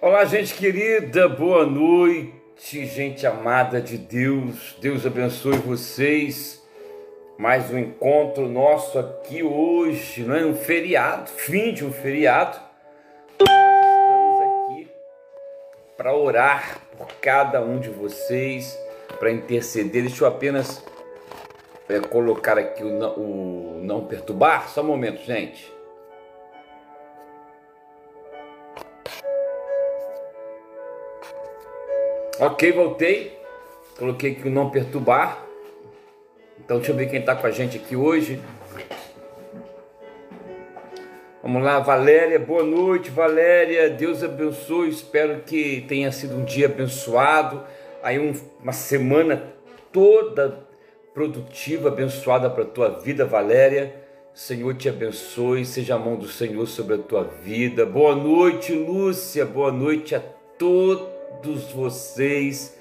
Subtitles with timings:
[0.00, 4.76] Olá, gente querida, boa noite, gente amada de Deus.
[4.80, 6.62] Deus abençoe vocês.
[7.36, 12.56] Mais um encontro nosso aqui hoje, não é um feriado, fim de um feriado.
[13.40, 14.88] Nós estamos aqui
[15.96, 18.78] para orar por cada um de vocês,
[19.18, 20.02] para interceder.
[20.02, 20.80] Deixa eu apenas
[21.88, 24.68] é, colocar aqui o o não perturbar.
[24.68, 25.76] Só um momento, gente.
[32.40, 33.36] Ok, voltei.
[33.98, 35.44] Coloquei aqui o não perturbar.
[36.60, 38.40] Então deixa eu ver quem está com a gente aqui hoje.
[41.42, 43.90] Vamos lá, Valéria, boa noite, Valéria.
[43.90, 44.88] Deus abençoe.
[44.88, 47.64] Espero que tenha sido um dia abençoado.
[48.04, 49.52] Aí um, uma semana
[49.92, 50.64] toda
[51.12, 53.92] produtiva, abençoada para a tua vida, Valéria.
[54.32, 57.84] Senhor te abençoe, seja a mão do Senhor sobre a tua vida.
[57.84, 59.44] Boa noite, Lúcia.
[59.44, 60.20] Boa noite a
[60.56, 62.76] todos todos vocês.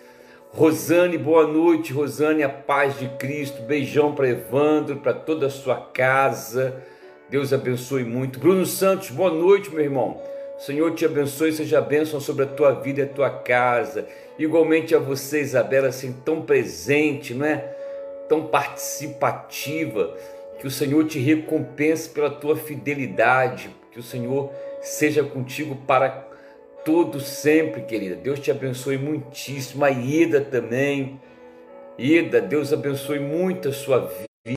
[0.52, 3.62] Rosane, boa noite, Rosane, a paz de Cristo.
[3.62, 6.84] Beijão para Evandro, para toda a sua casa.
[7.30, 8.40] Deus abençoe muito.
[8.40, 10.20] Bruno Santos, boa noite, meu irmão.
[10.58, 14.08] O Senhor te abençoe, seja bênção sobre a tua vida e a tua casa.
[14.40, 17.58] Igualmente a você, Isabela, assim tão presente, não é?
[18.28, 20.16] Tão participativa.
[20.58, 23.70] Que o Senhor te recompense pela tua fidelidade.
[23.92, 26.27] Que o Senhor seja contigo para
[26.88, 28.16] tudo sempre, querida.
[28.16, 29.84] Deus te abençoe muitíssimo.
[29.84, 31.20] A Ida também.
[31.98, 34.56] Ida, Deus abençoe muito a sua vida.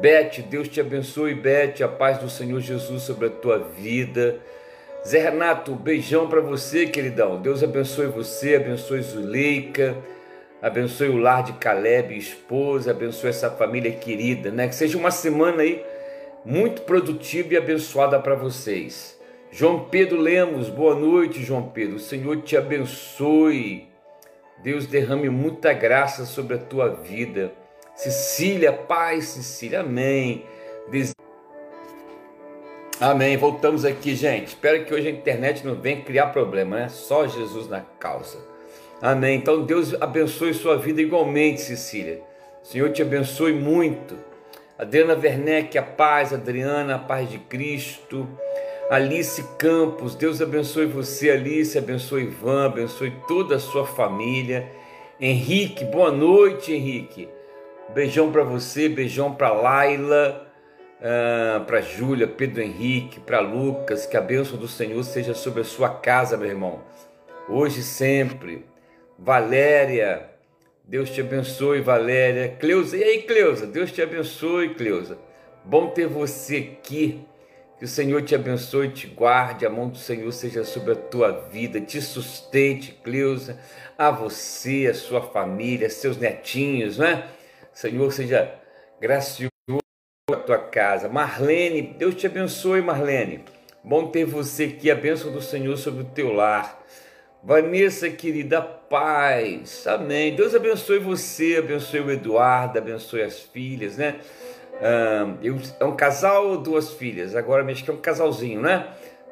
[0.00, 4.38] Bete, Deus te abençoe, Bete, a paz do Senhor Jesus sobre a tua vida.
[5.04, 7.42] Zé Renato, beijão para você, queridão.
[7.42, 9.96] Deus abençoe você, abençoe Zuleika,
[10.62, 14.68] abençoe o lar de Caleb, esposa, abençoe essa família querida, né?
[14.68, 15.84] Que seja uma semana aí
[16.44, 19.18] muito produtiva e abençoada para vocês.
[19.50, 21.96] João Pedro Lemos, boa noite, João Pedro.
[21.96, 23.88] O Senhor te abençoe.
[24.62, 27.52] Deus derrame muita graça sobre a tua vida.
[27.94, 30.44] Cecília, paz, Cecília, amém.
[30.90, 31.14] Des...
[33.00, 33.36] Amém.
[33.36, 34.48] Voltamos aqui, gente.
[34.48, 36.88] Espero que hoje a internet não venha criar problema, né?
[36.88, 38.38] Só Jesus na causa.
[39.02, 39.36] Amém.
[39.36, 42.22] Então Deus abençoe sua vida igualmente, Cecília.
[42.62, 44.31] O Senhor te abençoe muito.
[44.78, 48.28] Adriana Werneck, a paz, Adriana, a paz de Cristo.
[48.90, 54.68] Alice Campos, Deus abençoe você, Alice, abençoe Ivan, abençoe toda a sua família.
[55.20, 57.28] Henrique, boa noite, Henrique.
[57.94, 60.46] Beijão para você, beijão para Laila,
[60.98, 64.04] uh, para Júlia, Pedro Henrique, para Lucas.
[64.04, 66.80] Que a bênção do Senhor seja sobre a sua casa, meu irmão.
[67.48, 68.66] Hoje e sempre.
[69.18, 70.31] Valéria,
[70.84, 72.56] Deus te abençoe, Valéria.
[72.58, 73.66] Cleusa, e aí, Cleusa?
[73.66, 75.18] Deus te abençoe, Cleusa.
[75.64, 77.24] Bom ter você aqui.
[77.78, 81.32] Que o Senhor te abençoe, te guarde, a mão do Senhor seja sobre a tua
[81.50, 83.58] vida, te sustente, Cleusa,
[83.98, 87.26] a você, a sua família, seus netinhos, né?
[87.72, 88.54] Senhor seja
[89.00, 89.50] gracioso
[90.30, 91.08] a tua casa.
[91.08, 93.44] Marlene, Deus te abençoe, Marlene.
[93.82, 96.81] Bom ter você aqui, a bênção do Senhor sobre o teu lar.
[97.44, 100.36] Vanessa, querida, paz, amém.
[100.36, 104.20] Deus abençoe você, abençoe o Eduardo, abençoe as filhas, né?
[105.80, 107.34] é um casal ou duas filhas?
[107.34, 108.86] Agora acho que é um casalzinho, né?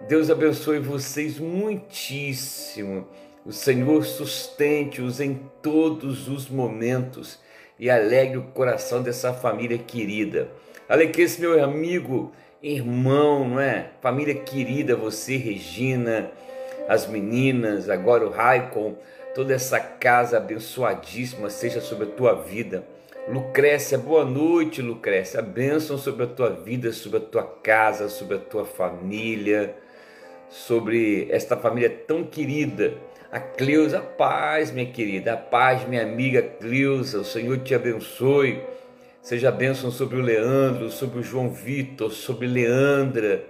[0.09, 3.07] Deus abençoe vocês muitíssimo.
[3.47, 7.39] O Senhor sustente-os em todos os momentos
[7.79, 10.49] e alegre o coração dessa família querida.
[11.17, 13.93] Esse meu amigo, irmão, não é?
[14.01, 16.33] Família querida, você, Regina
[16.91, 18.97] as meninas, agora o Raikon,
[19.33, 22.83] toda essa casa abençoadíssima seja sobre a tua vida.
[23.29, 25.39] Lucrécia, boa noite, Lucrécia.
[25.39, 29.73] A bênção sobre a tua vida, sobre a tua casa, sobre a tua família,
[30.49, 32.95] sobre esta família tão querida.
[33.31, 38.61] A Cleusa, a paz, minha querida, a paz, minha amiga Cleusa, o Senhor te abençoe.
[39.23, 43.45] Seja a bênção sobre o Leandro, sobre o João Vitor, sobre Leandra,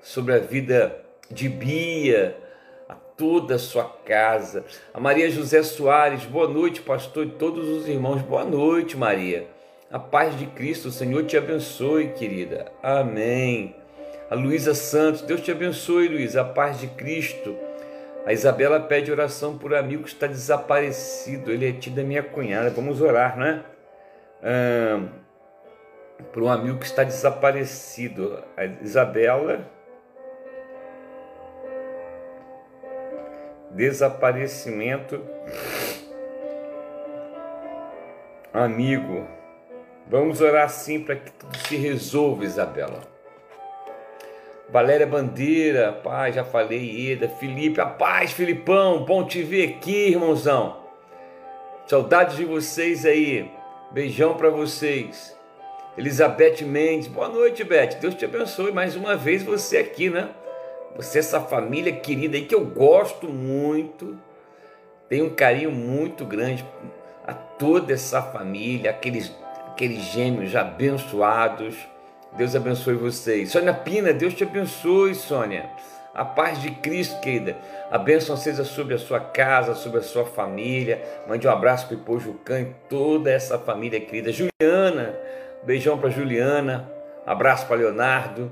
[0.00, 0.96] sobre a vida
[1.28, 2.43] de Bia,
[3.16, 4.64] toda a sua casa.
[4.92, 8.22] A Maria José Soares, boa noite, pastor e todos os irmãos.
[8.22, 9.46] Boa noite, Maria.
[9.90, 12.72] A paz de Cristo, o Senhor te abençoe, querida.
[12.82, 13.76] Amém.
[14.30, 16.40] A Luísa Santos, Deus te abençoe, Luísa.
[16.40, 17.56] A paz de Cristo.
[18.26, 21.52] A Isabela pede oração por um amigo que está desaparecido.
[21.52, 22.70] Ele é tido da minha cunhada.
[22.70, 23.62] Vamos orar, né?
[24.42, 25.00] Ah,
[26.32, 28.42] por um amigo que está desaparecido.
[28.56, 29.70] A Isabela
[33.74, 35.20] desaparecimento
[38.52, 39.26] amigo.
[40.06, 43.00] Vamos orar assim para que tudo se resolva, Isabela.
[44.68, 50.84] Valéria Bandeira, paz, já falei, Eda, Felipe, a paz, Filipão, bom te ver aqui, irmãozão.
[51.86, 53.50] Saudades de vocês aí,
[53.90, 55.36] beijão para vocês.
[55.96, 60.30] Elizabeth Mendes, boa noite, Beth, Deus te abençoe mais uma vez você aqui, né?
[60.96, 64.16] Você, essa família querida aí que eu gosto muito,
[65.08, 66.64] tenho um carinho muito grande
[67.26, 69.32] a toda essa família, aqueles,
[69.66, 71.76] aqueles gêmeos abençoados
[72.36, 73.52] Deus abençoe vocês.
[73.52, 75.70] Sônia Pina, Deus te abençoe, Sônia.
[76.12, 77.56] A paz de Cristo, querida.
[77.92, 81.00] A bênção seja sobre a sua casa, sobre a sua família.
[81.28, 84.32] Mande um abraço para o Ipojucã e toda essa família querida.
[84.32, 85.14] Juliana,
[85.62, 86.90] beijão para Juliana.
[87.24, 88.50] Abraço para Leonardo.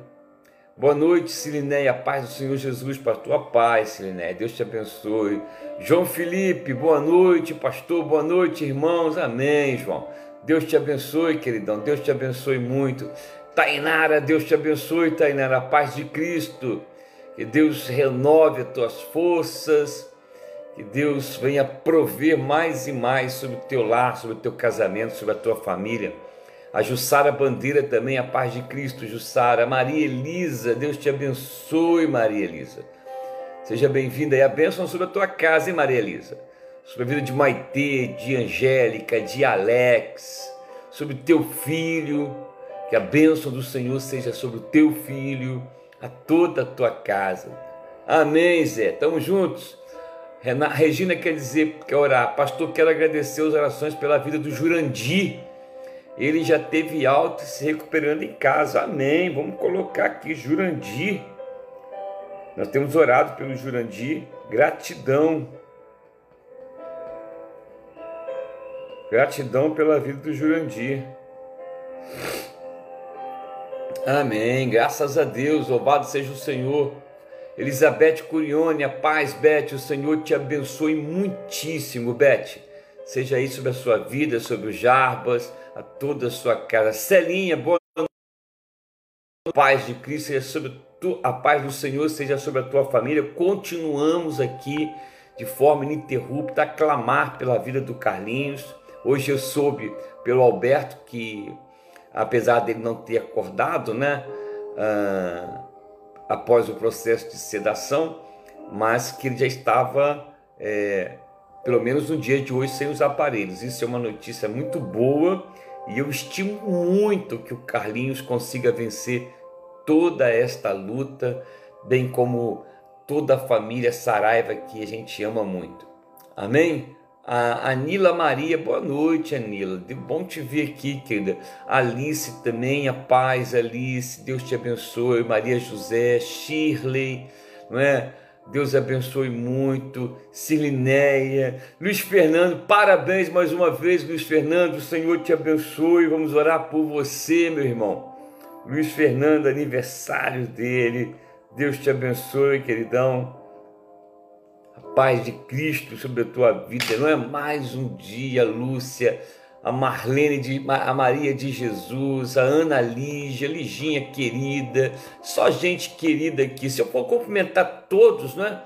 [0.74, 1.92] Boa noite, Silinéia.
[1.92, 4.32] Paz do Senhor Jesus para a tua paz, Silinéia.
[4.32, 5.42] Deus te abençoe.
[5.78, 8.02] João Felipe, boa noite, pastor.
[8.02, 9.18] Boa noite, irmãos.
[9.18, 10.08] Amém, João.
[10.44, 11.78] Deus te abençoe, queridão.
[11.80, 13.10] Deus te abençoe muito.
[13.54, 16.80] Tainara, Deus te abençoe, Tainara, a paz de Cristo.
[17.36, 20.10] Que Deus renove as tuas forças.
[20.74, 25.14] Que Deus venha prover mais e mais sobre o teu lar, sobre o teu casamento,
[25.16, 26.14] sobre a tua família.
[26.72, 29.66] A Jussara Bandeira também, a paz de Cristo, Jussara.
[29.66, 32.80] Maria Elisa, Deus te abençoe, Maria Elisa.
[33.62, 36.38] Seja bem-vinda e a bênção sobre a tua casa, hein, Maria Elisa?
[36.82, 40.50] Sobre a vida de Maitê, de Angélica, de Alex,
[40.90, 42.34] sobre o teu filho,
[42.88, 45.62] que a bênção do Senhor seja sobre o teu filho,
[46.00, 47.50] a toda a tua casa.
[48.06, 48.92] Amém, Zé.
[48.92, 49.78] Estamos juntos.
[50.72, 52.34] Regina quer dizer, quer orar.
[52.34, 55.51] Pastor, quero agradecer as orações pela vida do Jurandir.
[56.16, 58.82] Ele já teve alta e se recuperando em casa.
[58.82, 59.32] Amém.
[59.32, 61.22] Vamos colocar aqui Jurandir.
[62.56, 64.24] Nós temos orado pelo Jurandir.
[64.50, 65.48] Gratidão.
[69.10, 71.02] Gratidão pela vida do Jurandir.
[74.06, 74.68] Amém.
[74.68, 75.68] Graças a Deus.
[75.68, 76.92] Louvado seja o Senhor.
[77.56, 79.74] Elizabeth Curione, a paz, Beth.
[79.74, 82.58] O Senhor te abençoe muitíssimo, Beth.
[83.04, 86.92] Seja aí sobre a sua vida, sobre os Jarbas, a toda a sua casa.
[86.92, 88.10] Celinha, boa noite.
[89.54, 93.22] Paz de Cristo seja sobre tu, a paz do Senhor seja sobre a tua família.
[93.32, 94.90] Continuamos aqui
[95.36, 98.64] de forma ininterrupta a clamar pela vida do Carlinhos.
[99.04, 101.52] Hoje eu soube pelo Alberto que
[102.12, 104.24] apesar dele não ter acordado, né,
[104.76, 105.64] ah,
[106.28, 108.20] após o processo de sedação,
[108.70, 110.26] mas que ele já estava,
[110.58, 111.16] é,
[111.64, 113.62] pelo menos no dia de hoje, sem os aparelhos.
[113.62, 115.51] Isso é uma notícia muito boa
[115.88, 119.28] e eu estimo muito que o Carlinhos consiga vencer
[119.84, 121.42] toda esta luta,
[121.84, 122.64] bem como
[123.06, 125.86] toda a família Saraiva que a gente ama muito.
[126.36, 126.96] Amém?
[127.24, 129.78] A Anila Maria, boa noite, Anila.
[129.78, 131.36] De bom te ver aqui, querida.
[131.68, 134.22] Alice também, a paz, Alice.
[134.22, 135.22] Deus te abençoe.
[135.22, 137.28] Maria José, Shirley,
[137.70, 138.12] não é?
[138.48, 140.16] Deus abençoe muito.
[140.30, 144.76] Silinéia, Luiz Fernando, parabéns mais uma vez, Luiz Fernando.
[144.76, 146.08] O Senhor te abençoe.
[146.08, 148.12] Vamos orar por você, meu irmão.
[148.66, 151.14] Luiz Fernando, aniversário dele.
[151.56, 153.42] Deus te abençoe, queridão
[154.94, 156.96] paz de Cristo sobre a tua vida.
[156.98, 159.20] Não é mais um dia, Lúcia,
[159.62, 164.92] a Marlene, de, a Maria de Jesus, a Ana Lígia, Liginha querida,
[165.22, 166.68] só gente querida aqui.
[166.68, 168.60] Se eu for cumprimentar todos, né?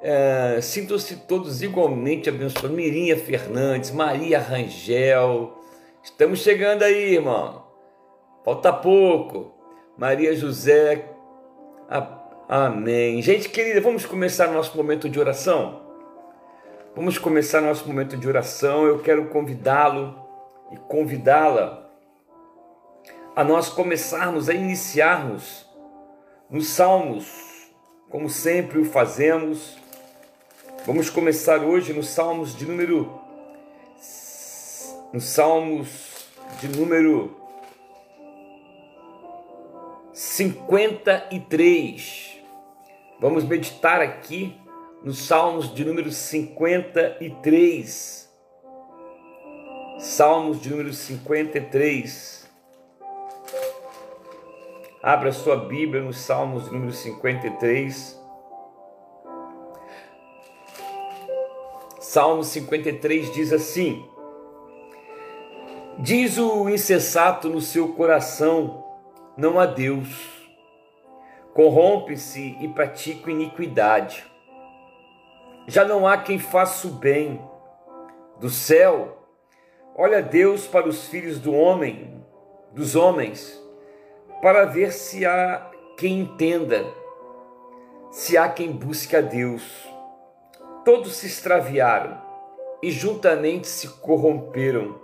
[0.00, 2.70] É, Sintam-se todos igualmente abençoados.
[2.70, 5.58] Mirinha Fernandes, Maria Rangel.
[6.02, 7.64] Estamos chegando aí, irmão.
[8.44, 9.54] Falta pouco.
[9.96, 11.04] Maria José,
[11.90, 12.18] a
[12.48, 13.20] Amém.
[13.20, 15.87] Gente querida, vamos começar nosso momento de oração?
[16.98, 18.84] Vamos começar nosso momento de oração.
[18.84, 20.18] Eu quero convidá-lo
[20.72, 21.88] e convidá-la
[23.36, 25.64] a nós começarmos a iniciarmos
[26.50, 27.70] nos Salmos,
[28.10, 29.78] como sempre o fazemos.
[30.84, 33.20] Vamos começar hoje nos Salmos de número
[35.12, 36.26] nos Salmos
[36.60, 37.36] de número
[40.12, 42.40] 53.
[43.20, 44.60] Vamos meditar aqui
[45.02, 48.26] nos Salmos de número 53.
[49.98, 52.48] Salmos de número 53.
[55.02, 58.18] Abra sua Bíblia nos Salmos de número 53.
[62.00, 64.04] Salmo 53 diz assim:
[65.98, 68.84] Diz o insensato no seu coração:
[69.36, 70.38] Não há Deus
[71.58, 74.24] corrompe-se e pratica iniquidade.
[75.68, 77.38] Já não há quem faça o bem.
[78.40, 79.18] Do céu,
[79.94, 82.24] olha Deus para os filhos do homem,
[82.72, 83.62] dos homens,
[84.40, 86.86] para ver se há quem entenda,
[88.10, 89.62] se há quem busque a Deus.
[90.86, 92.18] Todos se extraviaram
[92.82, 94.98] e juntamente se corromperam.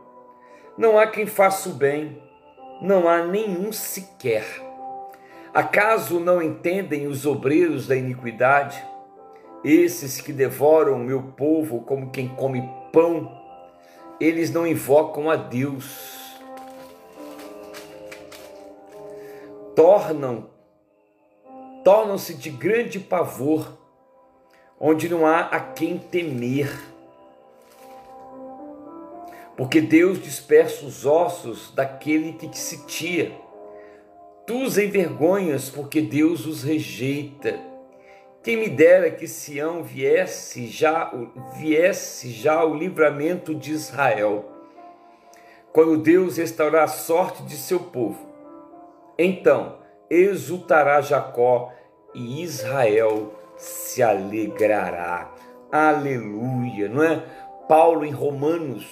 [0.79, 2.23] Não há quem faça o bem,
[2.81, 4.47] não há nenhum sequer.
[5.53, 8.83] Acaso não entendem os obreiros da iniquidade,
[9.65, 13.33] esses que devoram o meu povo como quem come pão?
[14.21, 16.35] Eles não invocam a Deus.
[19.75, 20.53] Tornam
[21.83, 23.77] tornam-se de grande pavor,
[24.81, 26.71] onde não há a quem temer.
[29.57, 33.45] Porque Deus dispersa os ossos daquele que te sitia
[34.47, 37.59] Tu os envergonhas porque Deus os rejeita.
[38.45, 41.11] Quem me dera que Sião viesse já,
[41.57, 44.45] viesse já o livramento de Israel.
[45.73, 48.19] Quando Deus restaurar a sorte de seu povo,
[49.19, 49.79] então
[50.11, 51.73] exultará Jacó
[52.15, 55.33] e Israel se alegrará.
[55.73, 57.25] Aleluia, não é?
[57.67, 58.87] Paulo em Romanos,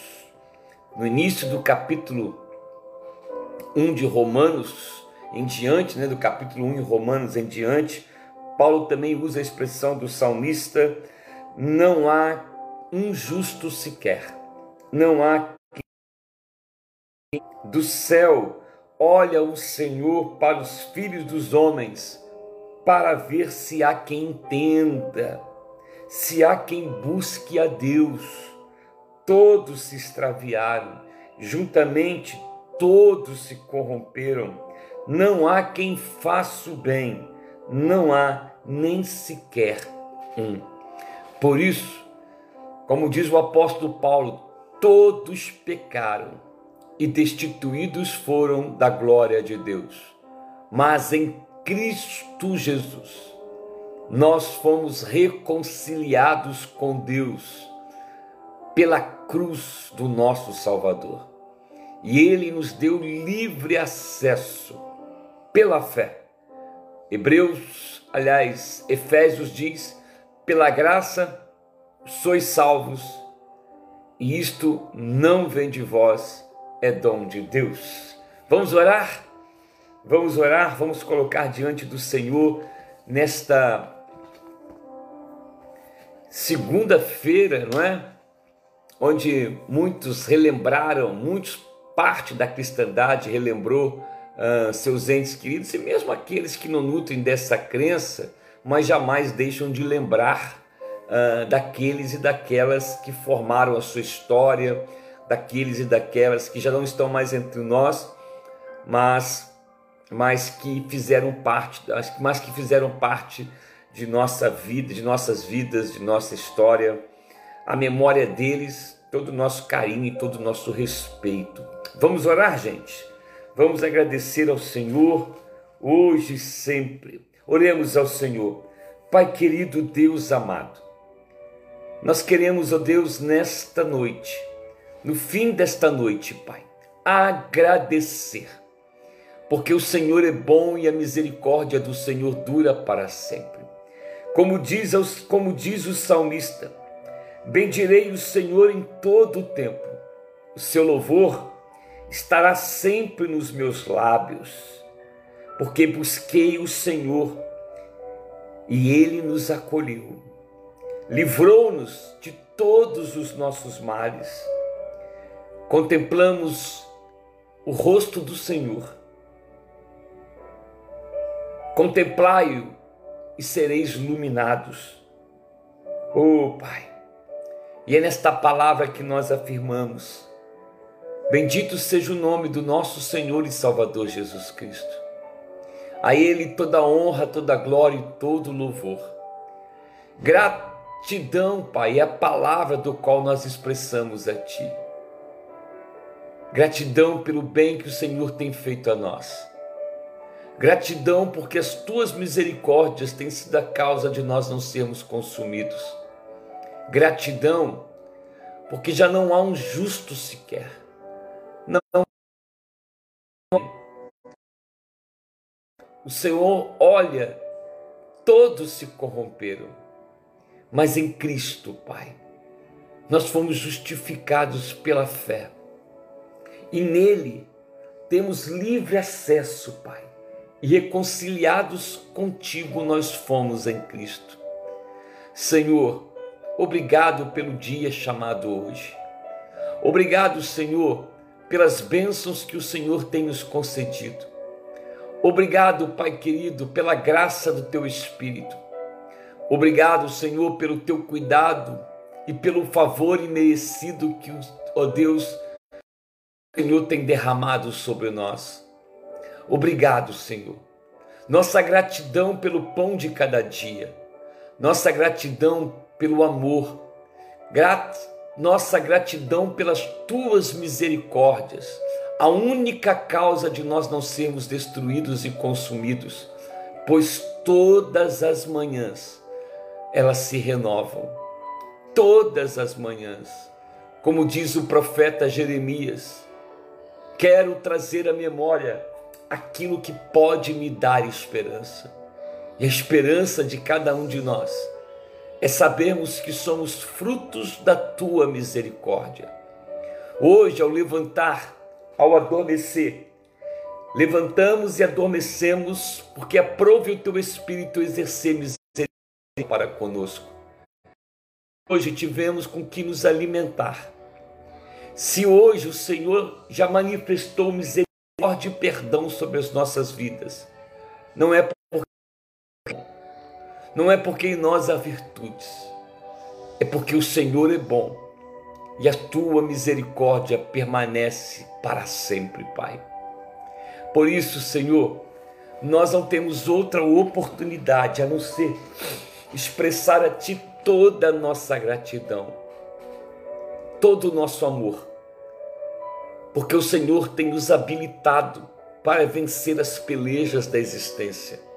[0.97, 2.41] no início do capítulo
[3.77, 8.11] 1 de Romanos, em diante, né, do capítulo 1 em Romanos em diante,
[8.63, 10.97] Paulo também usa a expressão do salmista:
[11.57, 12.45] não há
[12.93, 14.25] um justo sequer,
[14.93, 15.55] não há
[17.65, 18.63] do céu
[19.01, 22.25] olha o Senhor para os filhos dos homens,
[22.87, 25.41] para ver se há quem entenda,
[26.07, 28.23] se há quem busque a Deus.
[29.27, 31.01] Todos se extraviaram,
[31.37, 32.41] juntamente
[32.79, 34.71] todos se corromperam
[35.09, 37.29] não há quem faça o bem,
[37.69, 39.81] não há nem sequer
[40.37, 40.61] um.
[41.41, 42.05] Por isso,
[42.87, 44.41] como diz o apóstolo Paulo,
[44.81, 46.41] todos pecaram
[46.99, 50.01] e destituídos foram da glória de Deus.
[50.71, 53.33] Mas em Cristo Jesus,
[54.11, 57.69] nós fomos reconciliados com Deus
[58.75, 61.27] pela cruz do nosso Salvador.
[62.03, 64.79] E ele nos deu livre acesso
[65.53, 66.22] pela fé.
[67.13, 69.95] Hebreus, aliás, Efésios diz:
[70.47, 71.47] pela graça
[72.07, 73.03] sois salvos,
[74.19, 76.43] e isto não vem de vós,
[76.81, 78.17] é dom de Deus.
[78.49, 79.27] Vamos orar?
[80.03, 82.65] Vamos orar, vamos colocar diante do Senhor
[83.07, 83.95] nesta
[86.31, 88.07] segunda-feira, não é?
[88.99, 91.57] Onde muitos relembraram, muitos
[91.95, 94.03] parte da cristandade relembrou
[94.37, 98.33] uh, seus entes queridos e mesmo aqueles que não nutrem dessa crença,
[98.65, 100.63] mas jamais deixam de lembrar
[101.09, 104.85] uh, daqueles e daquelas que formaram a sua história,
[105.29, 108.11] daqueles e daquelas que já não estão mais entre nós,
[108.87, 109.51] mas
[110.11, 111.81] mas que fizeram parte,
[112.21, 113.51] mas que fizeram parte
[113.95, 117.01] de nossa vida, de nossas vidas, de nossa história.
[117.67, 121.65] A memória deles, todo o nosso carinho e todo o nosso respeito.
[121.99, 123.12] Vamos orar, gente?
[123.55, 125.37] Vamos agradecer ao Senhor
[125.81, 127.21] hoje e sempre.
[127.47, 128.65] Oremos ao Senhor.
[129.11, 130.81] Pai querido, Deus amado,
[132.03, 134.35] nós queremos, ó Deus, nesta noite,
[135.05, 136.65] no fim desta noite, Pai,
[137.05, 138.49] agradecer,
[139.51, 143.61] porque o Senhor é bom e a misericórdia do Senhor dura para sempre.
[144.35, 144.95] Como diz,
[145.29, 146.73] como diz o salmista,
[147.45, 149.87] bendirei o Senhor em todo o tempo,
[150.57, 151.52] o seu louvor
[152.13, 154.85] estará sempre nos meus lábios,
[155.57, 157.43] porque busquei o Senhor
[158.69, 160.23] e ele nos acolheu,
[161.09, 164.29] livrou-nos de todos os nossos males.
[165.71, 166.87] Contemplamos
[167.65, 168.95] o rosto do Senhor.
[171.75, 172.77] Contemplai-o
[173.39, 175.03] e sereis iluminados.
[176.15, 176.87] Oh, Pai,
[177.87, 180.31] e é nesta palavra que nós afirmamos
[181.33, 184.95] Bendito seja o nome do nosso Senhor e Salvador Jesus Cristo.
[186.03, 189.01] A Ele toda honra, toda glória e todo louvor.
[190.19, 194.71] Gratidão, Pai, é a palavra do qual nós expressamos a Ti.
[196.53, 199.35] Gratidão pelo bem que o Senhor tem feito a nós.
[200.59, 205.83] Gratidão porque as tuas misericórdias têm sido a causa de nós não sermos consumidos.
[206.91, 207.87] Gratidão
[208.69, 210.82] porque já não há um justo sequer
[211.67, 212.05] não.
[216.05, 217.39] O Senhor olha,
[218.25, 219.69] todos se corromperam,
[220.71, 222.17] mas em Cristo, Pai,
[223.09, 225.51] nós fomos justificados pela fé.
[226.73, 227.47] E nele
[228.09, 230.03] temos livre acesso, Pai,
[230.61, 234.39] e reconciliados contigo nós fomos em Cristo.
[235.35, 236.13] Senhor,
[236.59, 238.97] obrigado pelo dia chamado hoje.
[239.83, 241.12] Obrigado, Senhor,
[241.53, 244.25] pelas bênçãos que o Senhor tem nos concedido.
[245.23, 248.57] Obrigado, Pai querido, pela graça do teu Espírito.
[249.51, 251.79] Obrigado, Senhor, pelo teu cuidado
[252.27, 254.33] e pelo favor imerecido que,
[254.75, 255.31] ó Deus,
[255.75, 258.67] o Senhor tem derramado sobre nós.
[259.47, 260.57] Obrigado, Senhor.
[261.29, 263.95] Nossa gratidão pelo pão de cada dia,
[264.59, 266.81] nossa gratidão pelo amor,
[267.51, 267.95] Grat...
[268.37, 271.69] nossa gratidão pelas tuas misericórdias,
[272.19, 276.29] a única causa de nós não sermos destruídos e consumidos,
[276.87, 279.23] pois todas as manhãs
[279.93, 281.11] elas se renovam.
[281.95, 283.29] Todas as manhãs,
[284.03, 286.27] como diz o profeta Jeremias,
[287.19, 288.83] quero trazer à memória
[289.29, 291.93] aquilo que pode me dar esperança.
[292.59, 294.51] E a esperança de cada um de nós
[295.43, 299.29] é sabermos que somos frutos da tua misericórdia.
[300.21, 301.57] Hoje, ao levantar
[301.99, 303.09] ao adormecer.
[303.95, 310.33] Levantamos e adormecemos, porque aprove o teu Espírito exercer misericórdia para conosco.
[311.69, 313.91] Hoje tivemos com que nos alimentar.
[314.95, 320.47] Se hoje o Senhor já manifestou misericórdia e perdão sobre as nossas vidas,
[321.17, 321.49] não é
[323.75, 325.49] não é porque em nós há virtudes,
[326.61, 327.97] é porque o Senhor é bom
[328.79, 332.81] e a tua misericórdia permanece para sempre, Pai.
[333.95, 335.01] Por isso, Senhor,
[335.63, 338.55] nós não temos outra oportunidade a não ser
[339.33, 342.33] expressar a Ti toda a nossa gratidão,
[343.81, 344.87] todo o nosso amor,
[346.35, 348.49] porque o Senhor tem nos habilitado
[348.83, 351.52] para vencer as pelejas da existência.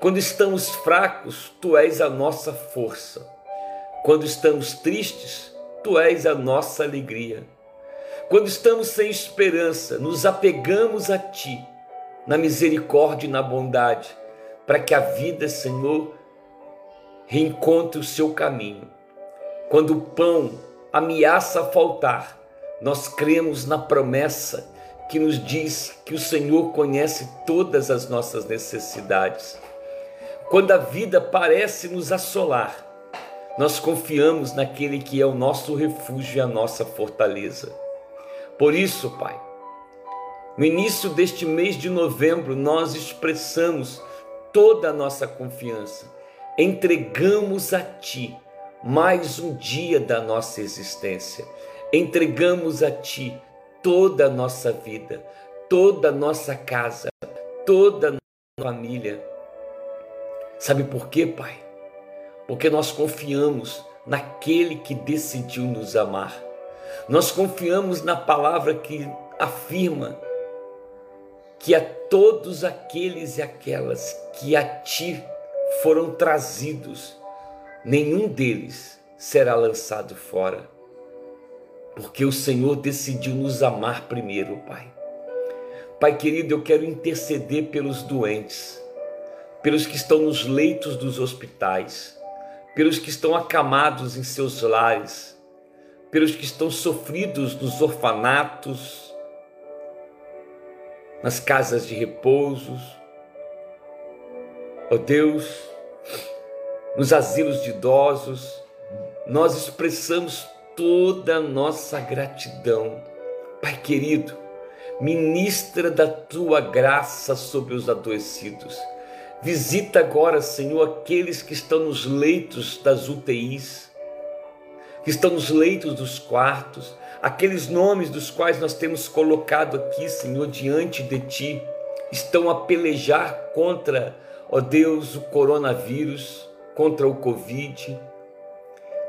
[0.00, 3.26] Quando estamos fracos, Tu és a nossa força.
[4.04, 7.42] Quando estamos tristes, Tu és a nossa alegria.
[8.28, 11.58] Quando estamos sem esperança, nos apegamos a Ti,
[12.28, 14.08] na misericórdia e na bondade,
[14.64, 16.14] para que a vida, Senhor,
[17.26, 18.88] reencontre o seu caminho.
[19.68, 20.52] Quando o pão
[20.92, 22.38] ameaça faltar,
[22.80, 24.72] nós cremos na promessa
[25.10, 29.58] que nos diz que o Senhor conhece todas as nossas necessidades.
[30.50, 32.74] Quando a vida parece nos assolar,
[33.58, 37.70] nós confiamos naquele que é o nosso refúgio e a nossa fortaleza.
[38.58, 39.38] Por isso, Pai,
[40.56, 44.02] no início deste mês de novembro, nós expressamos
[44.50, 46.06] toda a nossa confiança,
[46.56, 48.34] entregamos a Ti
[48.82, 51.44] mais um dia da nossa existência,
[51.92, 53.38] entregamos a Ti
[53.82, 55.22] toda a nossa vida,
[55.68, 57.08] toda a nossa casa,
[57.66, 58.22] toda a nossa
[58.62, 59.37] família.
[60.58, 61.68] Sabe por quê, Pai?
[62.48, 66.34] porque nós confiamos naquele que decidiu nos amar.
[67.06, 69.06] Nós confiamos na palavra que
[69.38, 70.18] afirma
[71.58, 75.22] que a todos aqueles e aquelas que a ti
[75.82, 77.14] foram trazidos,
[77.84, 80.66] nenhum deles será lançado fora.
[81.94, 84.90] Porque o Senhor decidiu nos amar primeiro, Pai.
[86.00, 88.80] Pai querido, eu quero interceder pelos doentes,
[89.62, 92.18] pelos que estão nos leitos dos hospitais,
[92.74, 95.36] pelos que estão acamados em seus lares,
[96.10, 99.12] pelos que estão sofridos nos orfanatos,
[101.22, 102.80] nas casas de repousos.
[104.90, 105.44] Ó oh Deus,
[106.96, 108.62] nos asilos de idosos,
[109.26, 113.02] nós expressamos toda a nossa gratidão.
[113.60, 114.34] Pai querido,
[115.00, 118.78] ministra da tua graça sobre os adoecidos
[119.40, 123.88] Visita agora, Senhor, aqueles que estão nos leitos das UTIs,
[125.04, 130.48] que estão nos leitos dos quartos, aqueles nomes dos quais nós temos colocado aqui, Senhor,
[130.48, 131.62] diante de Ti,
[132.10, 134.16] estão a pelejar contra,
[134.50, 137.96] ó Deus, o coronavírus, contra o Covid.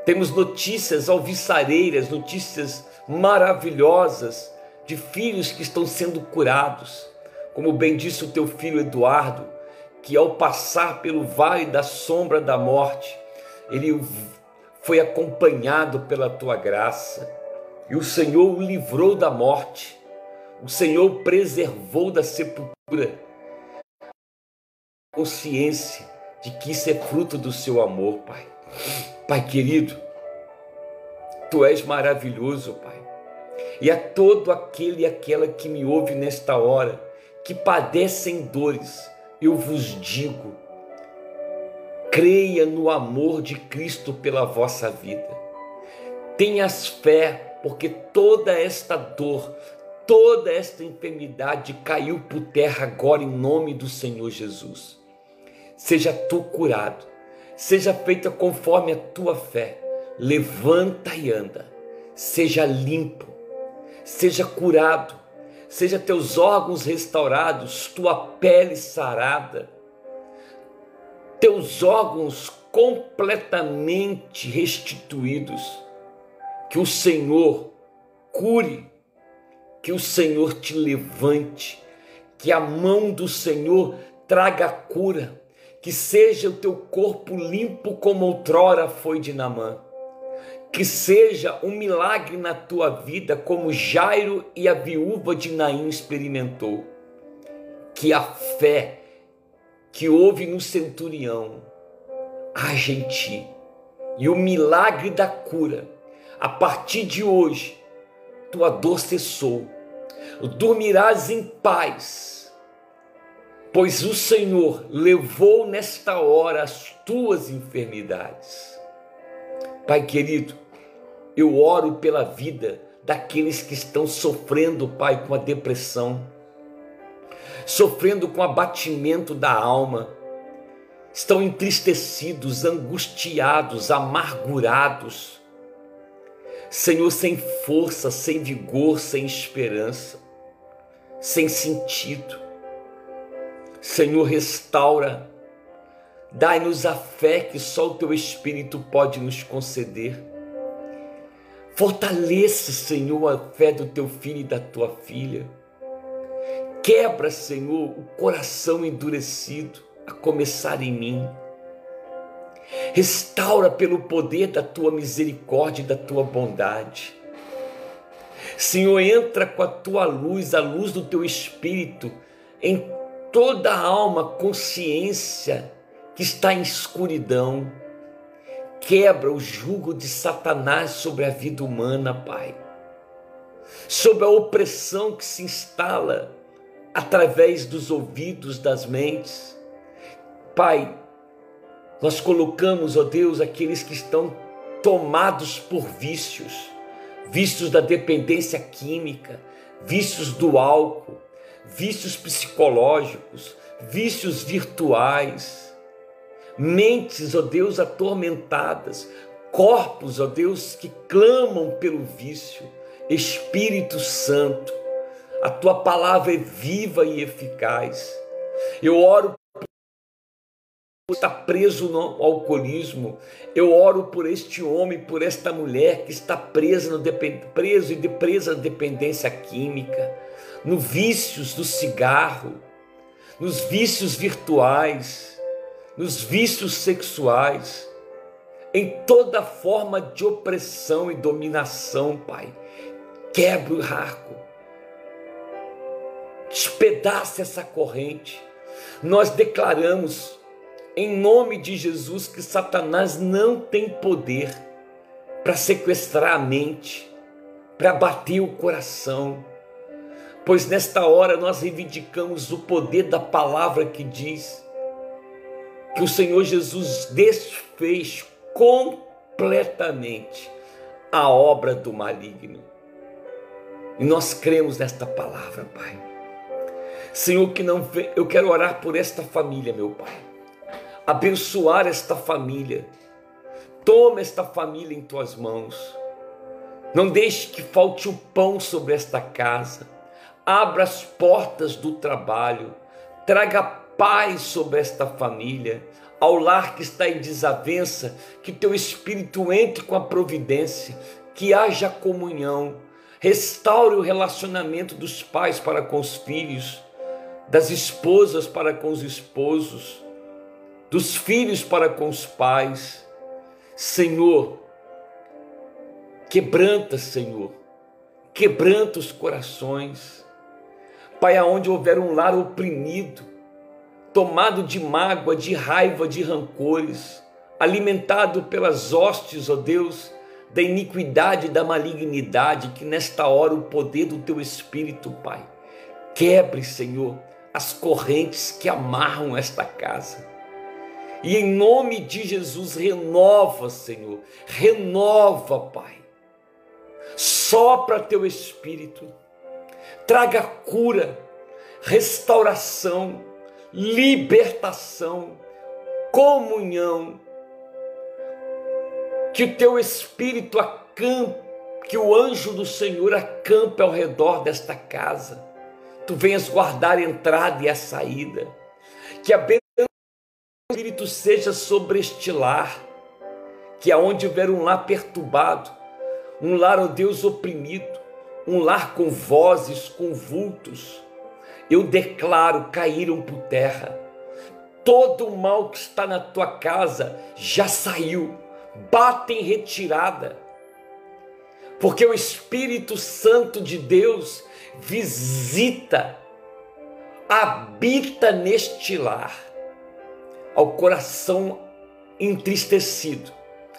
[0.06, 4.54] Temos notícias alvissareiras, notícias maravilhosas
[4.86, 7.04] de filhos que estão sendo curados,
[7.52, 9.58] como bem disse o teu filho Eduardo
[10.02, 13.18] que ao passar pelo vale da sombra da morte,
[13.70, 14.02] ele
[14.82, 17.30] foi acompanhado pela tua graça,
[17.88, 19.98] e o Senhor o livrou da morte,
[20.62, 23.18] o Senhor o preservou da sepultura.
[25.14, 26.08] Consciência
[26.42, 28.46] de que isso é fruto do seu amor, Pai.
[29.26, 30.00] Pai querido,
[31.50, 33.00] tu és maravilhoso, Pai.
[33.80, 37.00] E a todo aquele e aquela que me ouve nesta hora,
[37.44, 40.54] que padecem dores, eu vos digo:
[42.10, 45.28] creia no amor de Cristo pela vossa vida.
[46.36, 49.54] Tenhas fé, porque toda esta dor,
[50.06, 54.98] toda esta enfermidade caiu por terra agora em nome do Senhor Jesus.
[55.76, 57.06] Seja tu curado,
[57.56, 59.78] seja feita conforme a tua fé.
[60.18, 61.66] Levanta e anda,
[62.14, 63.26] seja limpo,
[64.04, 65.19] seja curado,
[65.70, 69.70] seja teus órgãos restaurados, tua pele sarada,
[71.38, 75.62] teus órgãos completamente restituídos.
[76.68, 77.70] Que o Senhor
[78.32, 78.90] cure,
[79.80, 81.82] que o Senhor te levante,
[82.36, 83.94] que a mão do Senhor
[84.26, 85.40] traga cura,
[85.80, 89.78] que seja o teu corpo limpo como outrora foi de Namã
[90.72, 96.84] que seja um milagre na tua vida, como Jairo e a viúva de Naim experimentou.
[97.94, 99.00] Que a fé
[99.92, 101.62] que houve no centurião
[102.54, 103.46] haja em ti.
[104.18, 105.88] E o milagre da cura,
[106.38, 107.76] a partir de hoje,
[108.52, 109.66] tua dor cessou.
[110.56, 112.52] Dormirás em paz,
[113.72, 118.79] pois o Senhor levou nesta hora as tuas enfermidades.
[119.86, 120.54] Pai querido,
[121.36, 126.26] eu oro pela vida daqueles que estão sofrendo, Pai, com a depressão,
[127.66, 130.08] sofrendo com o abatimento da alma,
[131.12, 135.40] estão entristecidos, angustiados, amargurados,
[136.70, 140.20] Senhor, sem força, sem vigor, sem esperança,
[141.20, 142.38] sem sentido.
[143.80, 145.29] Senhor, restaura
[146.32, 150.22] Dai-nos a fé que só o teu Espírito pode nos conceder.
[151.74, 155.46] Fortaleça, Senhor, a fé do teu filho e da tua filha.
[156.82, 161.28] Quebra, Senhor, o coração endurecido, a começar em mim.
[162.94, 167.12] Restaura pelo poder da tua misericórdia e da tua bondade.
[168.56, 172.10] Senhor, entra com a tua luz, a luz do teu espírito,
[172.62, 172.88] em
[173.32, 175.72] toda a alma, consciência,
[176.20, 177.72] que está em escuridão.
[178.78, 182.54] Quebra o jugo de Satanás sobre a vida humana, Pai.
[183.88, 186.30] Sobre a opressão que se instala
[186.92, 189.58] através dos ouvidos, das mentes.
[190.54, 190.94] Pai,
[192.02, 194.36] nós colocamos, ó Deus, aqueles que estão
[194.82, 196.52] tomados por vícios,
[197.30, 199.40] vícios da dependência química,
[199.86, 201.16] vícios do álcool,
[201.64, 203.56] vícios psicológicos,
[203.88, 205.69] vícios virtuais
[206.60, 209.08] mentes, ó Deus, atormentadas,
[209.50, 212.62] corpos, ó Deus, que clamam pelo vício.
[213.08, 214.72] Espírito Santo,
[215.42, 218.14] a tua palavra é viva e eficaz.
[218.82, 219.34] Eu oro
[221.10, 223.18] está preso no alcoolismo.
[223.52, 227.02] Eu oro por este homem, por esta mulher que está presa no
[227.52, 230.14] preso e de presa na dependência química,
[230.64, 232.60] no vícios do cigarro,
[233.40, 235.39] nos vícios virtuais
[236.00, 237.86] nos vícios sexuais,
[238.72, 242.48] em toda forma de opressão e dominação, Pai.
[243.34, 244.34] Quebre o arco,
[246.48, 248.42] despedace essa corrente.
[249.02, 250.40] Nós declaramos,
[250.96, 254.56] em nome de Jesus, que Satanás não tem poder
[255.44, 257.14] para sequestrar a mente,
[257.76, 259.44] para bater o coração,
[260.46, 264.64] pois nesta hora nós reivindicamos o poder da palavra que diz
[265.94, 268.24] que o Senhor Jesus desfez
[268.54, 270.50] completamente
[271.10, 272.62] a obra do maligno.
[273.98, 275.98] E nós cremos nesta palavra, Pai.
[277.12, 280.12] Senhor, que não eu quero orar por esta família, meu Pai.
[281.06, 282.86] Abençoar esta família.
[283.84, 285.76] Toma esta família em tuas mãos.
[286.94, 289.86] Não deixe que falte o pão sobre esta casa.
[290.46, 292.74] Abra as portas do trabalho.
[293.26, 295.86] Traga paz sobre esta família,
[296.18, 300.98] ao lar que está em desavença, que teu espírito entre com a providência,
[301.34, 302.76] que haja comunhão,
[303.20, 306.82] restaure o relacionamento dos pais para com os filhos,
[307.46, 310.02] das esposas para com os esposos,
[310.90, 313.06] dos filhos para com os pais.
[313.76, 314.60] Senhor,
[316.30, 317.52] quebranta, Senhor,
[318.32, 320.24] quebranta os corações.
[321.20, 323.29] Pai, aonde houver um lar oprimido,
[324.12, 327.22] tomado de mágoa, de raiva, de rancores,
[327.58, 330.12] alimentado pelas hostes, ó Deus,
[330.52, 335.46] da iniquidade e da malignidade, que nesta hora o poder do teu Espírito, Pai,
[336.14, 337.18] quebre, Senhor,
[337.54, 340.28] as correntes que amarram esta casa.
[341.22, 346.00] E em nome de Jesus, renova, Senhor, renova, Pai.
[347.16, 349.12] Sopra teu espírito,
[350.06, 351.18] traga cura,
[351.82, 353.29] restauração,
[353.72, 355.38] libertação,
[356.12, 357.20] comunhão.
[359.32, 361.38] Que o teu espírito acampe,
[361.88, 365.42] que o anjo do Senhor acampe ao redor desta casa.
[366.06, 368.48] Tu venhas guardar a entrada e a saída.
[369.22, 372.76] Que a bênção do Espírito seja sobre este lar.
[373.78, 375.70] Que aonde houver um lar perturbado,
[376.42, 377.98] um lar, ó oh Deus, oprimido,
[378.46, 381.02] um lar com vozes, com vultos,
[381.70, 383.96] eu declaro caíram por terra.
[384.84, 388.36] Todo o mal que está na tua casa já saiu,
[388.90, 390.36] bate em retirada,
[391.78, 394.42] porque o Espírito Santo de Deus
[394.78, 396.16] visita,
[397.28, 399.34] habita neste lar,
[400.54, 401.60] ao coração
[402.18, 403.32] entristecido,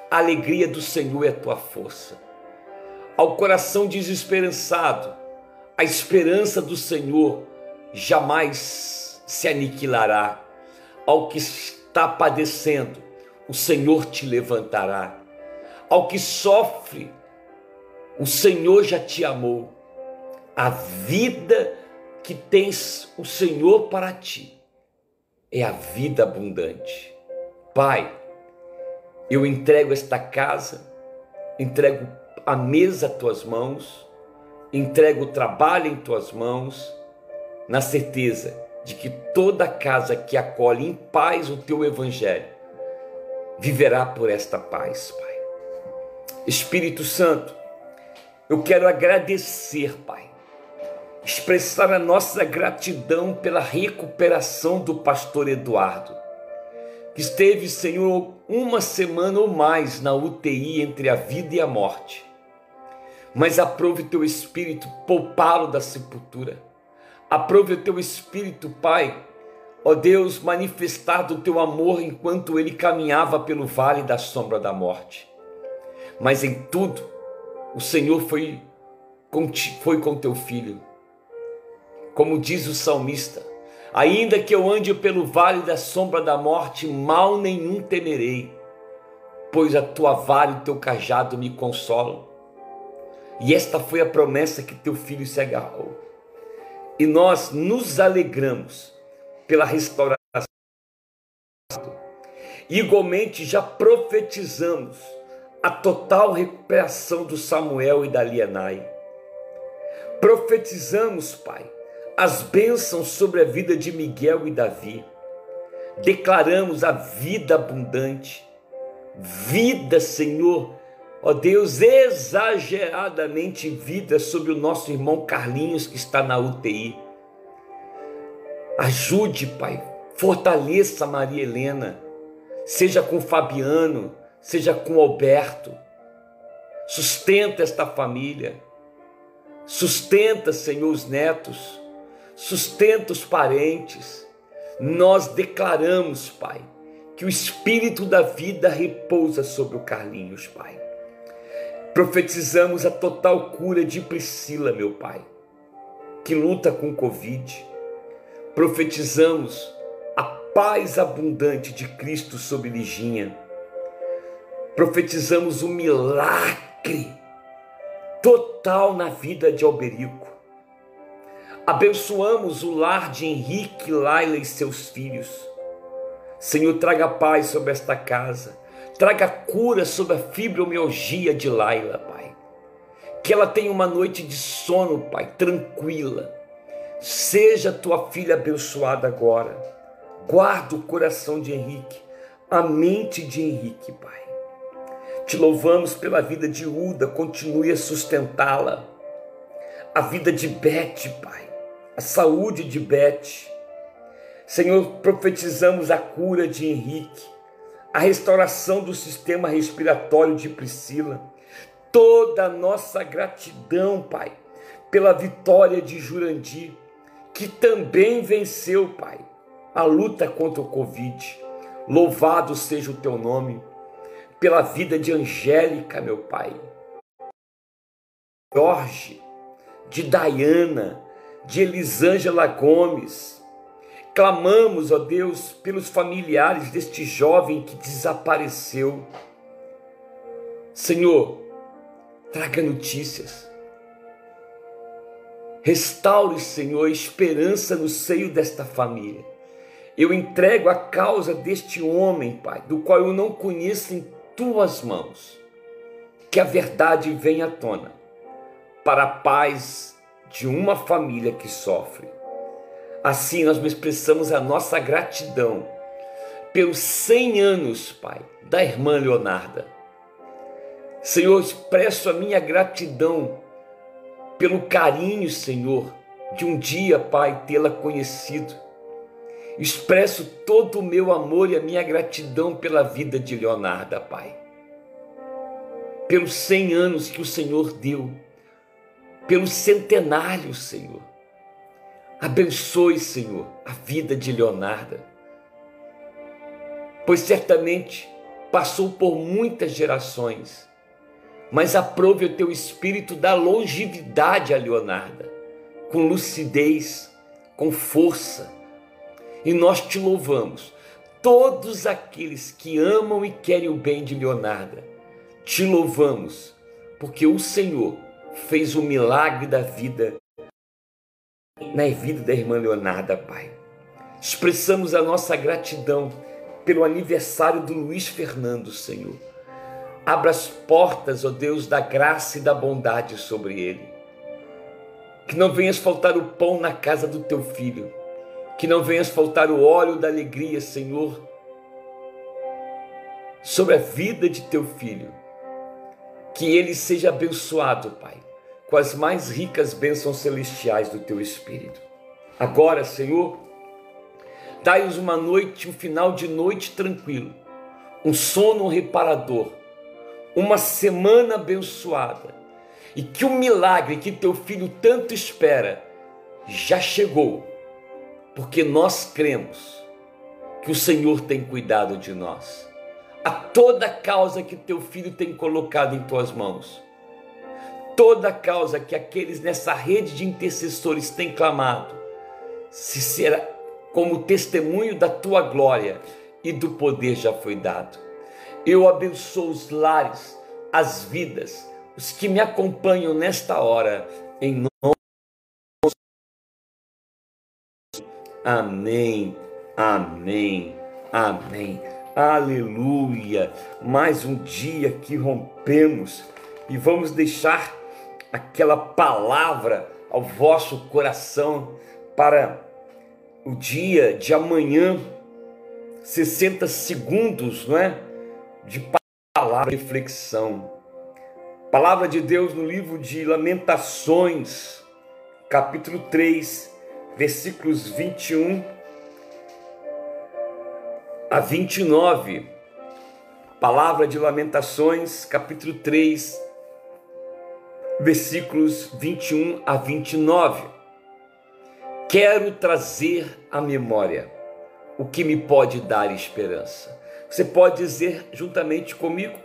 [0.10, 2.18] a alegria do Senhor é a tua força,
[3.18, 5.14] ao coração desesperançado,
[5.78, 7.51] a esperança do Senhor
[7.94, 10.42] jamais se aniquilará.
[11.06, 13.02] Ao que está padecendo,
[13.48, 15.18] o Senhor te levantará.
[15.90, 17.12] Ao que sofre,
[18.20, 19.74] o Senhor já te amou.
[20.56, 21.78] A vida
[22.24, 24.62] que tens o Senhor para ti
[25.52, 27.14] é a vida abundante.
[27.74, 28.14] Pai,
[29.30, 30.94] eu entrego esta casa,
[31.58, 32.08] entrego
[32.46, 34.08] a mesa às tuas mãos,
[34.72, 37.01] entrego o trabalho em tuas mãos
[37.68, 42.46] na certeza de que toda casa que acolhe em paz o teu evangelho
[43.60, 45.36] viverá por esta paz, Pai.
[46.48, 47.56] Espírito Santo,
[48.50, 50.24] eu quero agradecer, Pai,
[51.24, 56.16] expressar a nossa gratidão pela recuperação do pastor Eduardo,
[57.14, 62.26] que esteve, Senhor, uma semana ou mais na UTI entre a vida e a morte.
[63.36, 66.71] Mas aprove teu espírito poupá-lo da sepultura
[67.32, 69.16] Aprove o teu espírito, Pai,
[69.86, 75.32] ó Deus, manifestar do teu amor enquanto ele caminhava pelo vale da sombra da morte.
[76.20, 77.02] Mas em tudo,
[77.74, 78.60] o Senhor foi
[79.30, 79.50] com,
[79.82, 80.82] foi com teu filho.
[82.14, 83.42] Como diz o salmista,
[83.94, 88.54] ainda que eu ande pelo vale da sombra da morte, mal nenhum temerei,
[89.54, 92.28] pois a tua vara e o teu cajado me consolam.
[93.40, 96.11] E esta foi a promessa que teu filho se agarrou
[97.02, 98.94] e nós nos alegramos
[99.48, 100.20] pela restauração.
[102.70, 105.00] Igualmente já profetizamos
[105.64, 108.88] a total recuperação do Samuel e da Lianai.
[110.20, 111.68] Profetizamos, Pai,
[112.16, 115.04] as bênçãos sobre a vida de Miguel e Davi.
[116.04, 118.48] Declaramos a vida abundante,
[119.16, 120.76] vida, Senhor,
[121.22, 126.98] ó Deus, exageradamente vida sobre o nosso irmão Carlinhos que está na UTI.
[128.78, 129.84] Ajude, Pai,
[130.16, 132.00] fortaleça Maria Helena,
[132.66, 135.72] seja com Fabiano, seja com Alberto.
[136.88, 138.56] Sustenta esta família.
[139.66, 141.80] Sustenta, Senhor, os netos.
[142.36, 144.28] Sustenta os parentes.
[144.80, 146.60] Nós declaramos, Pai,
[147.16, 150.82] que o espírito da vida repousa sobre o Carlinhos, Pai.
[151.94, 155.22] Profetizamos a total cura de Priscila, meu Pai,
[156.24, 157.66] que luta com Covid.
[158.56, 159.76] Profetizamos
[160.16, 163.38] a paz abundante de Cristo sobre Liginha.
[164.74, 167.14] Profetizamos o milagre
[168.24, 170.30] total na vida de Alberico.
[171.68, 175.30] Abençoamos o lar de Henrique, Laila e seus filhos.
[176.40, 178.61] Senhor, traga paz sobre esta casa
[179.02, 182.36] Traga cura sobre a fibromialgia de Laila, Pai.
[183.24, 186.32] Que ela tenha uma noite de sono, Pai, tranquila.
[187.00, 189.58] Seja tua filha abençoada agora.
[190.30, 192.00] Guarda o coração de Henrique,
[192.48, 194.22] a mente de Henrique, Pai.
[195.26, 198.84] Te louvamos pela vida de Uda, continue a sustentá-la.
[199.96, 201.42] A vida de Bete, Pai.
[201.98, 203.52] A saúde de Bete.
[204.46, 207.41] Senhor, profetizamos a cura de Henrique
[207.94, 211.22] a restauração do sistema respiratório de Priscila,
[211.92, 214.32] toda a nossa gratidão, Pai,
[214.90, 216.72] pela vitória de Jurandir,
[217.34, 219.20] que também venceu, Pai,
[219.76, 221.40] a luta contra o Covid.
[221.88, 223.62] Louvado seja o teu nome,
[224.40, 226.54] pela vida de Angélica, meu Pai,
[228.54, 229.22] Jorge,
[229.90, 231.02] de Dayana,
[231.46, 233.41] de Elisângela Gomes,
[234.14, 239.06] Clamamos, ó Deus, pelos familiares deste jovem que desapareceu.
[240.74, 241.38] Senhor,
[242.34, 243.50] traga notícias.
[245.64, 249.24] Restaure, Senhor, esperança no seio desta família.
[249.98, 255.40] Eu entrego a causa deste homem, Pai, do qual eu não conheço em tuas mãos.
[256.30, 257.94] Que a verdade venha à tona,
[258.84, 259.96] para a paz
[260.30, 262.21] de uma família que sofre.
[263.04, 265.68] Assim nós expressamos a nossa gratidão
[266.54, 269.66] pelos 100 anos, Pai, da irmã Leonarda.
[271.02, 273.40] Senhor, expresso a minha gratidão
[274.38, 275.92] pelo carinho, Senhor,
[276.36, 278.54] de um dia, Pai, tê-la conhecido
[279.58, 284.36] Expresso todo o meu amor e a minha gratidão pela vida de Leonarda, Pai.
[286.08, 288.12] Pelos cem anos que o Senhor deu,
[289.28, 291.02] pelos centenários, Senhor.
[292.22, 295.04] Abençoe, Senhor, a vida de Leonarda,
[297.04, 298.08] pois certamente
[298.52, 300.70] passou por muitas gerações,
[301.52, 305.28] mas aprove o teu espírito da longevidade a Leonarda,
[305.92, 307.12] com lucidez,
[307.58, 308.54] com força
[309.44, 310.72] e nós te louvamos.
[311.24, 314.84] Todos aqueles que amam e querem o bem de Leonarda,
[315.44, 316.56] te louvamos,
[317.00, 317.98] porque o Senhor
[318.48, 320.21] fez o milagre da vida
[321.74, 323.52] na vida da irmã Leonarda, Pai.
[324.22, 326.12] Expressamos a nossa gratidão
[326.66, 329.16] pelo aniversário do Luiz Fernando, Senhor.
[330.06, 333.90] Abra as portas, ó Deus, da graça e da bondade sobre ele.
[335.28, 338.02] Que não venhas faltar o pão na casa do teu filho
[338.62, 341.20] que não venhas faltar o óleo da alegria, Senhor,
[343.42, 345.12] sobre a vida de teu filho.
[346.36, 348.18] Que ele seja abençoado, Pai,
[348.72, 351.82] com as mais ricas bênçãos celestiais do teu Espírito.
[352.40, 353.38] Agora, Senhor,
[354.64, 357.36] dai-nos uma noite, um final de noite tranquilo,
[358.06, 359.52] um sono reparador,
[360.34, 362.34] uma semana abençoada,
[362.96, 365.84] e que o milagre que teu filho tanto espera
[366.48, 367.46] já chegou
[368.34, 369.84] porque nós cremos
[370.64, 372.70] que o Senhor tem cuidado de nós.
[373.22, 376.82] A toda causa que teu filho tem colocado em tuas mãos,
[377.96, 381.96] toda causa que aqueles nessa rede de intercessores têm clamado,
[382.70, 383.40] se será
[383.94, 386.02] como testemunho da tua glória
[386.44, 388.00] e do poder já foi dado.
[388.66, 390.38] Eu abençoo os lares,
[390.72, 394.08] as vidas, os que me acompanham nesta hora,
[394.40, 394.96] em nome
[398.44, 399.36] Amém,
[399.78, 400.76] amém,
[401.14, 401.80] amém.
[402.16, 403.54] Aleluia!
[403.82, 406.24] Mais um dia que rompemos
[406.68, 407.81] e vamos deixar
[408.32, 411.76] aquela palavra ao vosso coração
[412.16, 412.62] para
[413.46, 415.00] o dia de amanhã,
[416.04, 417.98] 60 segundos, não é?
[418.66, 418.88] De
[419.34, 420.72] palavra reflexão.
[421.72, 424.84] Palavra de Deus no livro de Lamentações,
[425.50, 426.70] capítulo 3,
[427.16, 428.64] versículos 21
[431.30, 432.50] a 29.
[433.60, 436.51] Palavra de Lamentações, capítulo 3,
[438.02, 440.64] versículos 21 a 29.
[442.10, 444.30] Quero trazer à memória
[444.98, 447.00] o que me pode dar esperança.
[447.30, 449.38] Você pode dizer juntamente comigo?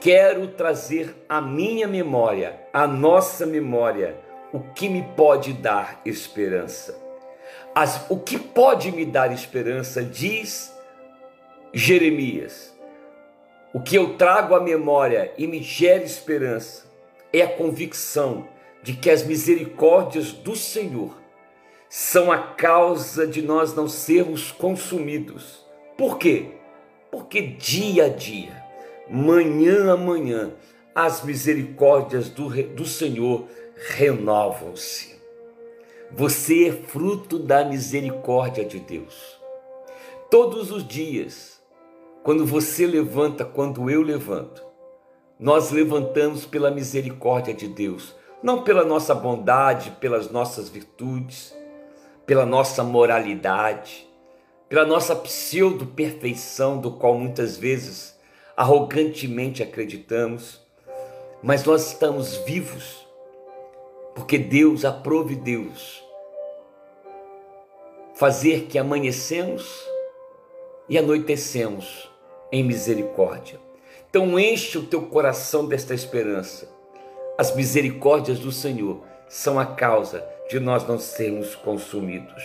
[0.00, 4.16] Quero trazer à minha memória, à nossa memória,
[4.52, 6.94] o que me pode dar esperança.
[7.74, 10.72] As, o que pode me dar esperança, diz
[11.72, 12.76] Jeremias.
[13.72, 16.87] O que eu trago à memória e me gera esperança
[17.32, 18.48] é a convicção
[18.82, 21.16] de que as misericórdias do Senhor
[21.88, 25.64] são a causa de nós não sermos consumidos.
[25.96, 26.52] Por quê?
[27.10, 28.62] Porque dia a dia,
[29.10, 30.52] manhã a manhã,
[30.94, 33.46] as misericórdias do, do Senhor
[33.96, 35.16] renovam-se.
[36.10, 39.38] Você é fruto da misericórdia de Deus.
[40.30, 41.60] Todos os dias,
[42.22, 44.67] quando você levanta, quando eu levanto,
[45.38, 51.54] nós levantamos pela misericórdia de Deus, não pela nossa bondade, pelas nossas virtudes,
[52.26, 54.08] pela nossa moralidade,
[54.68, 58.18] pela nossa pseudo-perfeição, do qual muitas vezes
[58.56, 60.60] arrogantemente acreditamos,
[61.42, 63.06] mas nós estamos vivos
[64.18, 66.02] porque Deus aprove Deus
[68.16, 69.64] fazer que amanhecemos
[70.88, 72.10] e anoitecemos
[72.50, 73.67] em misericórdia.
[74.10, 76.68] Então enche o teu coração desta esperança.
[77.36, 82.42] As misericórdias do Senhor são a causa de nós não sermos consumidos.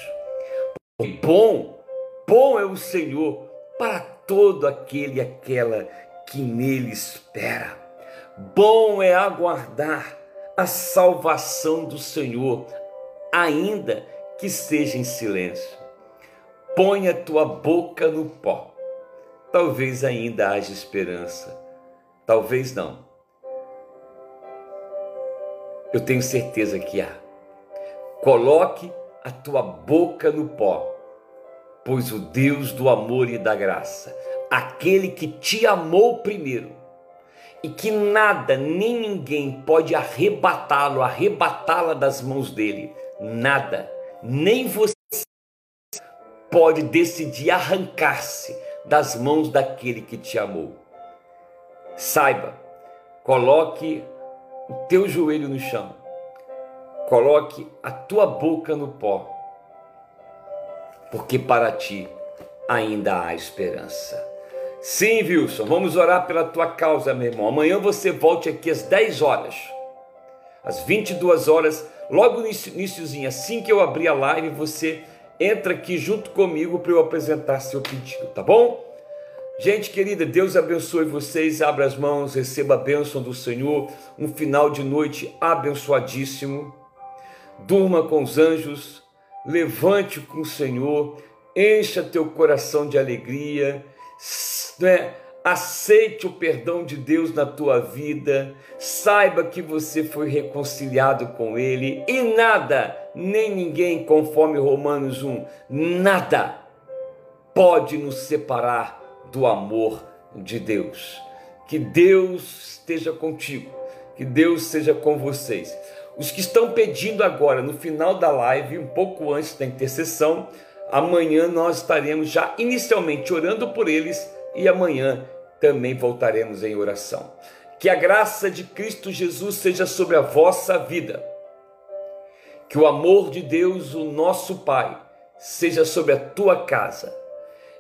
[1.22, 1.80] Bom,
[2.28, 3.50] bom é o Senhor
[3.80, 5.86] para todo aquele e aquela
[6.30, 7.78] que nele espera.
[8.56, 10.18] Bom é aguardar
[10.58, 12.66] a salvação do Senhor,
[13.32, 14.06] ainda
[14.38, 15.78] que seja em silêncio.
[16.76, 18.73] Põe a tua boca no pó.
[19.54, 21.56] Talvez ainda haja esperança.
[22.26, 23.06] Talvez não.
[25.94, 27.16] Eu tenho certeza que há.
[28.24, 28.92] Coloque
[29.24, 30.92] a tua boca no pó,
[31.86, 34.12] pois o Deus do amor e da graça,
[34.50, 36.72] aquele que te amou primeiro,
[37.62, 42.92] e que nada nem ninguém pode arrebatá-lo, arrebatá-la das mãos dele,
[43.22, 43.88] nada,
[44.24, 44.96] nem você
[46.50, 50.74] pode decidir arrancar-se das mãos daquele que te amou.
[51.96, 52.54] Saiba,
[53.24, 54.04] coloque
[54.70, 55.96] o teu joelho no chão,
[57.08, 59.30] coloque a tua boca no pó,
[61.12, 62.10] porque para ti
[62.68, 64.32] ainda há esperança.
[64.82, 67.48] Sim, Wilson, vamos orar pela tua causa, meu irmão.
[67.48, 69.56] Amanhã você volte aqui às 10 horas,
[70.64, 75.04] às 22 horas, logo no iníciozinho, assim que eu abrir a live, você
[75.40, 78.84] entra aqui junto comigo para eu apresentar seu pedido, tá bom?
[79.60, 84.70] Gente querida, Deus abençoe vocês, abra as mãos, receba a bênção do Senhor, um final
[84.70, 86.74] de noite abençoadíssimo.
[87.60, 89.04] Durma com os anjos,
[89.46, 91.22] levante com o Senhor,
[91.56, 93.86] encha teu coração de alegria,
[94.80, 95.14] né?
[95.44, 102.04] Aceite o perdão de Deus na tua vida, saiba que você foi reconciliado com Ele
[102.08, 106.60] e nada, nem ninguém, conforme Romanos 1, nada
[107.54, 110.04] pode nos separar do amor
[110.36, 111.22] de Deus.
[111.68, 113.70] Que Deus esteja contigo,
[114.16, 115.76] que Deus seja com vocês.
[116.18, 120.48] Os que estão pedindo agora, no final da live, um pouco antes da intercessão,
[120.92, 125.26] amanhã nós estaremos já inicialmente orando por eles e amanhã
[125.64, 127.32] também voltaremos em oração.
[127.80, 131.24] Que a graça de Cristo Jesus seja sobre a vossa vida.
[132.68, 135.00] Que o amor de Deus, o nosso Pai,
[135.38, 137.16] seja sobre a tua casa.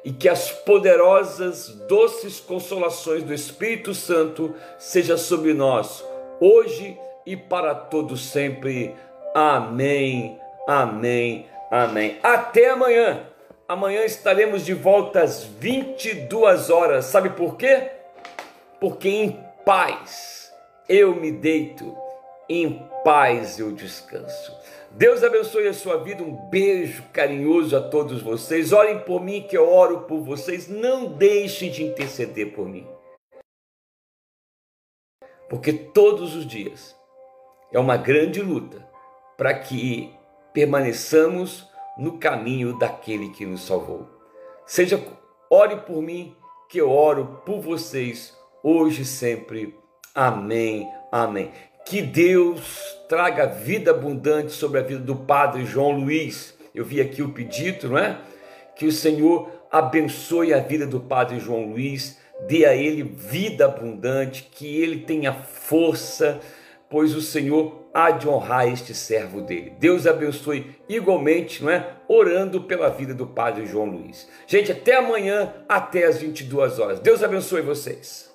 [0.02, 6.06] E que as poderosas, doces consolações do Espírito Santo seja sobre nós,
[6.40, 8.96] hoje e para todos sempre.
[9.36, 12.18] Amém, amém, amém.
[12.24, 13.33] Até amanhã.
[13.68, 17.05] Amanhã estaremos de volta às 22 horas.
[17.05, 17.91] Sabe por quê?
[18.80, 20.51] Porque em paz
[20.89, 21.95] eu me deito,
[22.49, 24.53] em paz eu descanso.
[24.91, 26.22] Deus abençoe a sua vida.
[26.22, 28.74] Um beijo carinhoso a todos vocês.
[28.74, 30.68] Orem por mim, que eu oro por vocês.
[30.68, 32.86] Não deixem de interceder por mim.
[35.49, 36.95] Porque todos os dias
[37.72, 38.86] é uma grande luta
[39.38, 40.14] para que
[40.53, 41.68] permaneçamos
[41.98, 44.08] no caminho daquele que nos salvou.
[44.66, 45.04] Seja,
[45.50, 46.36] ore por mim,
[46.70, 49.78] que eu oro por vocês, hoje e sempre.
[50.16, 51.52] Amém, amém.
[51.86, 56.58] Que Deus traga vida abundante sobre a vida do Padre João Luiz.
[56.74, 58.20] Eu vi aqui o pedido, não é?
[58.76, 62.18] Que o Senhor abençoe a vida do Padre João Luiz,
[62.48, 66.39] dê a ele vida abundante, que ele tenha força,
[66.94, 69.74] pois o Senhor há de honrar este servo dele.
[69.80, 71.94] Deus abençoe igualmente, não é?
[72.08, 74.30] Orando pela vida do Padre João Luiz.
[74.46, 77.00] Gente, até amanhã, até as 22 horas.
[77.00, 78.33] Deus abençoe vocês.